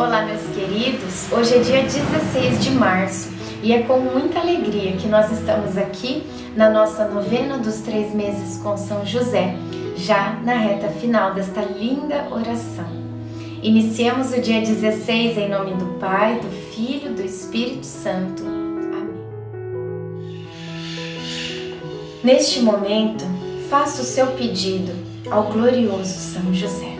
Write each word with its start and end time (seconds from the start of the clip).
Olá, 0.00 0.24
meus 0.24 0.40
queridos! 0.54 1.30
Hoje 1.30 1.56
é 1.56 1.58
dia 1.58 1.82
16 1.82 2.64
de 2.64 2.70
março 2.70 3.28
e 3.62 3.70
é 3.70 3.82
com 3.82 4.00
muita 4.00 4.38
alegria 4.38 4.96
que 4.96 5.06
nós 5.06 5.30
estamos 5.30 5.76
aqui 5.76 6.22
na 6.56 6.70
nossa 6.70 7.06
novena 7.06 7.58
dos 7.58 7.82
três 7.82 8.14
meses 8.14 8.56
com 8.62 8.78
São 8.78 9.04
José, 9.04 9.54
já 9.96 10.40
na 10.42 10.54
reta 10.54 10.88
final 10.88 11.34
desta 11.34 11.60
linda 11.60 12.26
oração. 12.30 12.88
Iniciemos 13.62 14.32
o 14.32 14.40
dia 14.40 14.62
16 14.62 15.36
em 15.36 15.50
nome 15.50 15.74
do 15.74 15.98
Pai, 15.98 16.40
do 16.40 16.48
Filho, 16.72 17.12
do 17.12 17.22
Espírito 17.22 17.84
Santo. 17.84 18.42
Amém. 18.42 19.20
Neste 22.24 22.60
momento, 22.60 23.26
faça 23.68 24.00
o 24.00 24.04
seu 24.06 24.28
pedido 24.28 24.92
ao 25.30 25.52
glorioso 25.52 26.18
São 26.18 26.54
José. 26.54 26.99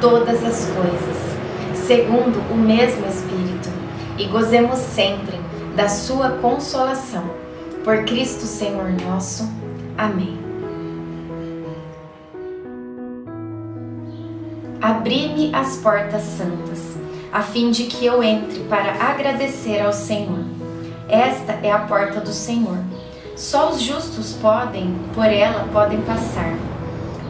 todas 0.00 0.44
as 0.44 0.66
coisas, 0.66 1.16
segundo 1.86 2.38
o 2.52 2.56
mesmo 2.56 3.06
Espírito, 3.06 3.68
e 4.16 4.24
gozemos 4.26 4.78
sempre 4.78 5.38
da 5.74 5.88
Sua 5.88 6.30
consolação. 6.30 7.24
Por 7.84 8.04
Cristo 8.04 8.42
Senhor 8.42 8.90
nosso. 9.06 9.48
Amém. 9.96 10.38
Abri-me 14.80 15.54
as 15.54 15.78
portas 15.78 16.22
santas, 16.22 16.96
a 17.32 17.42
fim 17.42 17.70
de 17.70 17.84
que 17.84 18.04
eu 18.04 18.22
entre 18.22 18.60
para 18.64 18.92
agradecer 18.92 19.80
ao 19.80 19.92
Senhor. 19.92 20.44
Esta 21.08 21.52
é 21.62 21.70
a 21.70 21.78
porta 21.78 22.20
do 22.20 22.32
Senhor. 22.32 22.78
Só 23.36 23.70
os 23.70 23.80
justos 23.80 24.34
podem, 24.34 24.94
por 25.14 25.24
ela 25.24 25.66
podem 25.72 26.00
passar. 26.02 26.54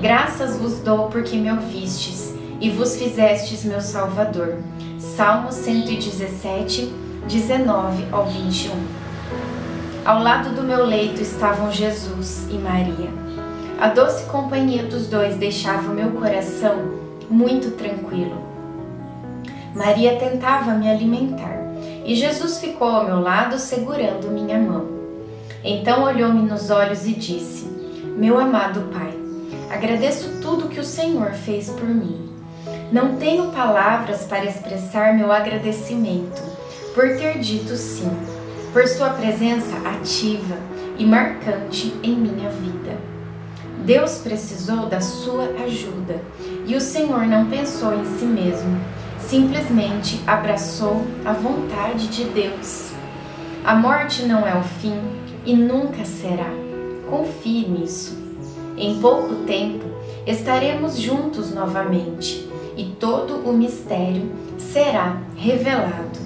Graças 0.00 0.56
vos 0.56 0.80
dou 0.80 1.08
porque 1.08 1.36
me 1.36 1.50
ouvistes 1.50 2.37
e 2.60 2.70
vos 2.70 2.96
fizestes 2.96 3.64
meu 3.64 3.80
Salvador. 3.80 4.56
Salmo 4.98 5.52
117, 5.52 6.92
19 7.26 8.04
ao 8.10 8.26
21. 8.26 8.72
Ao 10.04 10.22
lado 10.22 10.54
do 10.54 10.62
meu 10.62 10.84
leito 10.84 11.20
estavam 11.20 11.70
Jesus 11.70 12.46
e 12.50 12.54
Maria. 12.54 13.10
A 13.80 13.88
doce 13.88 14.24
companhia 14.24 14.82
dos 14.82 15.06
dois 15.06 15.36
deixava 15.36 15.90
o 15.90 15.94
meu 15.94 16.10
coração 16.12 16.98
muito 17.30 17.72
tranquilo. 17.72 18.42
Maria 19.74 20.16
tentava 20.16 20.72
me 20.72 20.90
alimentar 20.90 21.58
e 22.04 22.14
Jesus 22.14 22.58
ficou 22.58 22.88
ao 22.88 23.04
meu 23.04 23.20
lado 23.20 23.58
segurando 23.58 24.30
minha 24.30 24.58
mão. 24.58 24.88
Então 25.62 26.04
olhou-me 26.04 26.42
nos 26.42 26.70
olhos 26.70 27.06
e 27.06 27.12
disse: 27.12 27.66
Meu 28.16 28.38
amado 28.38 28.88
Pai, 28.92 29.12
agradeço 29.70 30.40
tudo 30.40 30.68
que 30.68 30.80
o 30.80 30.84
Senhor 30.84 31.32
fez 31.32 31.68
por 31.68 31.86
mim. 31.86 32.27
Não 32.90 33.16
tenho 33.16 33.50
palavras 33.50 34.24
para 34.24 34.46
expressar 34.46 35.12
meu 35.14 35.30
agradecimento 35.30 36.42
por 36.94 37.18
ter 37.18 37.38
dito 37.38 37.76
sim, 37.76 38.10
por 38.72 38.88
sua 38.88 39.10
presença 39.10 39.76
ativa 39.86 40.56
e 40.96 41.04
marcante 41.04 41.94
em 42.02 42.16
minha 42.16 42.48
vida. 42.48 42.96
Deus 43.84 44.18
precisou 44.18 44.86
da 44.86 45.02
sua 45.02 45.44
ajuda 45.64 46.18
e 46.66 46.74
o 46.74 46.80
Senhor 46.80 47.26
não 47.26 47.50
pensou 47.50 47.92
em 47.94 48.06
si 48.06 48.24
mesmo, 48.24 48.80
simplesmente 49.18 50.22
abraçou 50.26 51.06
a 51.26 51.32
vontade 51.34 52.08
de 52.08 52.24
Deus. 52.24 52.92
A 53.66 53.74
morte 53.74 54.22
não 54.22 54.46
é 54.46 54.56
o 54.56 54.62
fim 54.62 54.98
e 55.44 55.54
nunca 55.54 56.06
será. 56.06 56.50
Confie 57.10 57.68
nisso. 57.68 58.16
Em 58.78 58.98
pouco 58.98 59.44
tempo 59.44 59.84
estaremos 60.26 60.98
juntos 60.98 61.52
novamente 61.52 62.47
todo 62.98 63.48
o 63.48 63.52
mistério 63.52 64.30
será 64.58 65.18
revelado. 65.36 66.18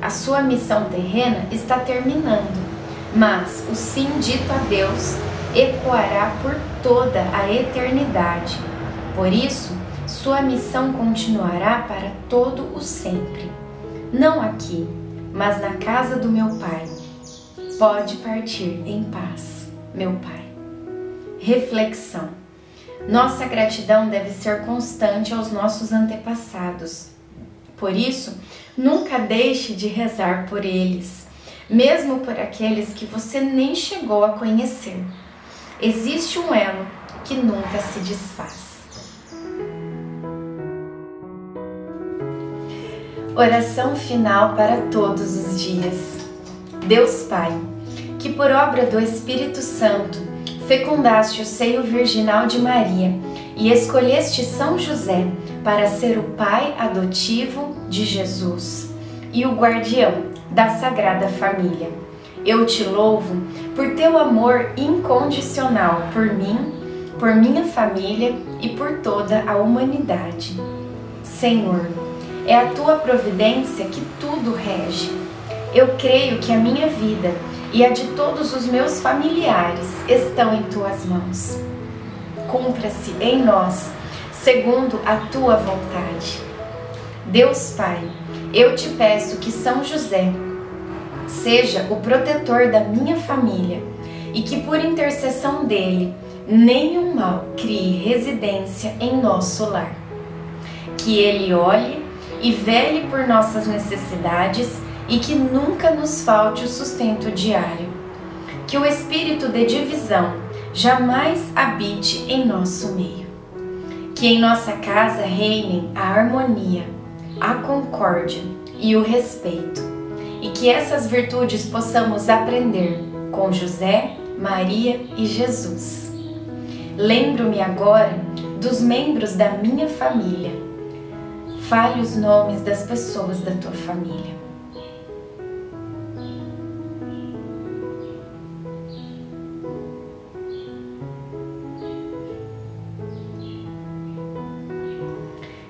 A 0.00 0.10
sua 0.10 0.42
missão 0.42 0.84
terrena 0.84 1.46
está 1.50 1.78
terminando, 1.80 2.66
mas 3.14 3.64
o 3.70 3.74
sim 3.74 4.08
dito 4.20 4.50
a 4.52 4.58
Deus 4.68 5.16
ecoará 5.54 6.36
por 6.42 6.54
toda 6.82 7.20
a 7.32 7.52
eternidade. 7.52 8.58
Por 9.14 9.32
isso, 9.32 9.76
sua 10.06 10.40
missão 10.40 10.92
continuará 10.92 11.84
para 11.88 12.12
todo 12.28 12.74
o 12.74 12.80
sempre. 12.80 13.50
Não 14.12 14.40
aqui, 14.40 14.88
mas 15.32 15.60
na 15.60 15.74
casa 15.74 16.16
do 16.16 16.28
meu 16.28 16.56
Pai. 16.58 16.88
Pode 17.78 18.16
partir 18.16 18.82
em 18.86 19.04
paz, 19.04 19.68
meu 19.94 20.12
Pai. 20.12 20.44
Reflexão. 21.38 22.37
Nossa 23.08 23.46
gratidão 23.46 24.10
deve 24.10 24.30
ser 24.30 24.66
constante 24.66 25.32
aos 25.32 25.50
nossos 25.50 25.94
antepassados. 25.94 27.06
Por 27.74 27.94
isso, 27.94 28.36
nunca 28.76 29.18
deixe 29.18 29.72
de 29.72 29.88
rezar 29.88 30.46
por 30.46 30.62
eles, 30.62 31.26
mesmo 31.70 32.20
por 32.20 32.38
aqueles 32.38 32.92
que 32.92 33.06
você 33.06 33.40
nem 33.40 33.74
chegou 33.74 34.26
a 34.26 34.32
conhecer. 34.32 35.02
Existe 35.80 36.38
um 36.38 36.54
elo 36.54 36.86
que 37.24 37.32
nunca 37.32 37.78
se 37.78 38.00
desfaz. 38.00 38.76
Oração 43.34 43.96
final 43.96 44.54
para 44.54 44.82
todos 44.90 45.34
os 45.34 45.58
dias. 45.58 46.18
Deus 46.86 47.22
Pai, 47.22 47.58
que 48.18 48.34
por 48.34 48.50
obra 48.50 48.84
do 48.84 49.00
Espírito 49.00 49.62
Santo 49.62 50.27
fecundaste 50.68 51.40
o 51.40 51.46
seio 51.46 51.82
virginal 51.82 52.46
de 52.46 52.58
Maria 52.58 53.14
e 53.56 53.72
escolheste 53.72 54.44
São 54.44 54.78
José 54.78 55.26
para 55.64 55.88
ser 55.88 56.18
o 56.18 56.22
pai 56.22 56.74
adotivo 56.78 57.74
de 57.88 58.04
Jesus 58.04 58.90
e 59.32 59.46
o 59.46 59.54
guardião 59.54 60.12
da 60.50 60.68
Sagrada 60.68 61.26
Família. 61.28 61.88
Eu 62.44 62.66
te 62.66 62.84
louvo 62.84 63.34
por 63.74 63.94
teu 63.94 64.18
amor 64.18 64.72
incondicional 64.76 66.02
por 66.12 66.34
mim, 66.34 66.74
por 67.18 67.34
minha 67.34 67.64
família 67.64 68.34
e 68.60 68.68
por 68.68 68.98
toda 68.98 69.44
a 69.46 69.56
humanidade. 69.56 70.54
Senhor, 71.24 71.88
é 72.46 72.54
a 72.54 72.66
tua 72.66 72.96
providência 72.96 73.86
que 73.86 74.02
tudo 74.20 74.54
rege. 74.54 75.10
Eu 75.74 75.94
creio 75.98 76.38
que 76.38 76.52
a 76.52 76.58
minha 76.58 76.88
vida 76.88 77.32
e 77.72 77.84
a 77.84 77.90
de 77.90 78.04
todos 78.08 78.54
os 78.54 78.66
meus 78.66 79.00
familiares 79.00 79.88
estão 80.08 80.54
em 80.54 80.62
tuas 80.64 81.04
mãos. 81.04 81.58
Cumpra-se 82.50 83.14
em 83.20 83.44
nós, 83.44 83.90
segundo 84.32 85.00
a 85.04 85.16
tua 85.30 85.56
vontade. 85.56 86.40
Deus 87.26 87.74
Pai, 87.76 88.10
eu 88.54 88.74
te 88.74 88.88
peço 88.90 89.36
que 89.36 89.50
São 89.50 89.84
José 89.84 90.32
seja 91.26 91.86
o 91.90 91.96
protetor 91.96 92.70
da 92.70 92.80
minha 92.80 93.16
família 93.16 93.82
e 94.32 94.42
que 94.42 94.62
por 94.62 94.78
intercessão 94.78 95.64
dele 95.64 96.14
nenhum 96.48 97.14
mal 97.14 97.44
crie 97.56 98.02
residência 98.02 98.94
em 98.98 99.20
nosso 99.20 99.68
lar. 99.68 99.94
Que 100.96 101.18
ele 101.18 101.52
olhe 101.52 102.02
e 102.40 102.52
vele 102.52 103.06
por 103.08 103.26
nossas 103.26 103.66
necessidades 103.66 104.68
e 105.08 105.18
que 105.18 105.34
nunca 105.34 105.90
nos 105.90 106.22
falte 106.22 106.64
o 106.64 106.68
sustento 106.68 107.30
diário. 107.32 107.88
Que 108.66 108.76
o 108.76 108.84
espírito 108.84 109.48
de 109.48 109.64
divisão 109.64 110.34
jamais 110.74 111.42
habite 111.56 112.30
em 112.30 112.46
nosso 112.46 112.92
meio. 112.92 113.26
Que 114.14 114.26
em 114.26 114.38
nossa 114.38 114.72
casa 114.72 115.22
reinem 115.22 115.90
a 115.94 116.02
harmonia, 116.02 116.84
a 117.40 117.54
concórdia 117.54 118.42
e 118.78 118.94
o 118.94 119.02
respeito. 119.02 119.80
E 120.42 120.50
que 120.50 120.68
essas 120.68 121.06
virtudes 121.06 121.66
possamos 121.66 122.28
aprender 122.28 123.00
com 123.32 123.50
José, 123.50 124.16
Maria 124.38 125.00
e 125.16 125.24
Jesus. 125.24 126.12
Lembro-me 126.96 127.60
agora 127.60 128.12
dos 128.60 128.80
membros 128.80 129.34
da 129.34 129.50
minha 129.52 129.88
família. 129.88 130.52
Fale 131.68 132.00
os 132.00 132.16
nomes 132.16 132.60
das 132.60 132.82
pessoas 132.82 133.40
da 133.40 133.52
tua 133.52 133.72
família. 133.72 134.37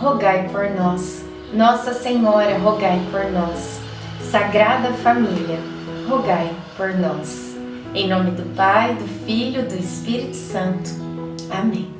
rogai 0.00 0.48
por 0.50 0.70
nós. 0.70 1.24
Nossa 1.52 1.92
Senhora, 1.92 2.58
rogai 2.58 3.00
por 3.10 3.24
nós. 3.30 3.80
Sagrada 4.30 4.92
Família, 4.92 5.58
rogai 6.08 6.50
por 6.76 6.94
nós. 6.94 7.56
Em 7.94 8.08
nome 8.08 8.32
do 8.32 8.54
Pai, 8.54 8.94
do 8.94 9.06
Filho, 9.24 9.66
do 9.68 9.74
Espírito 9.74 10.36
Santo. 10.36 10.90
Amém. 11.50 11.90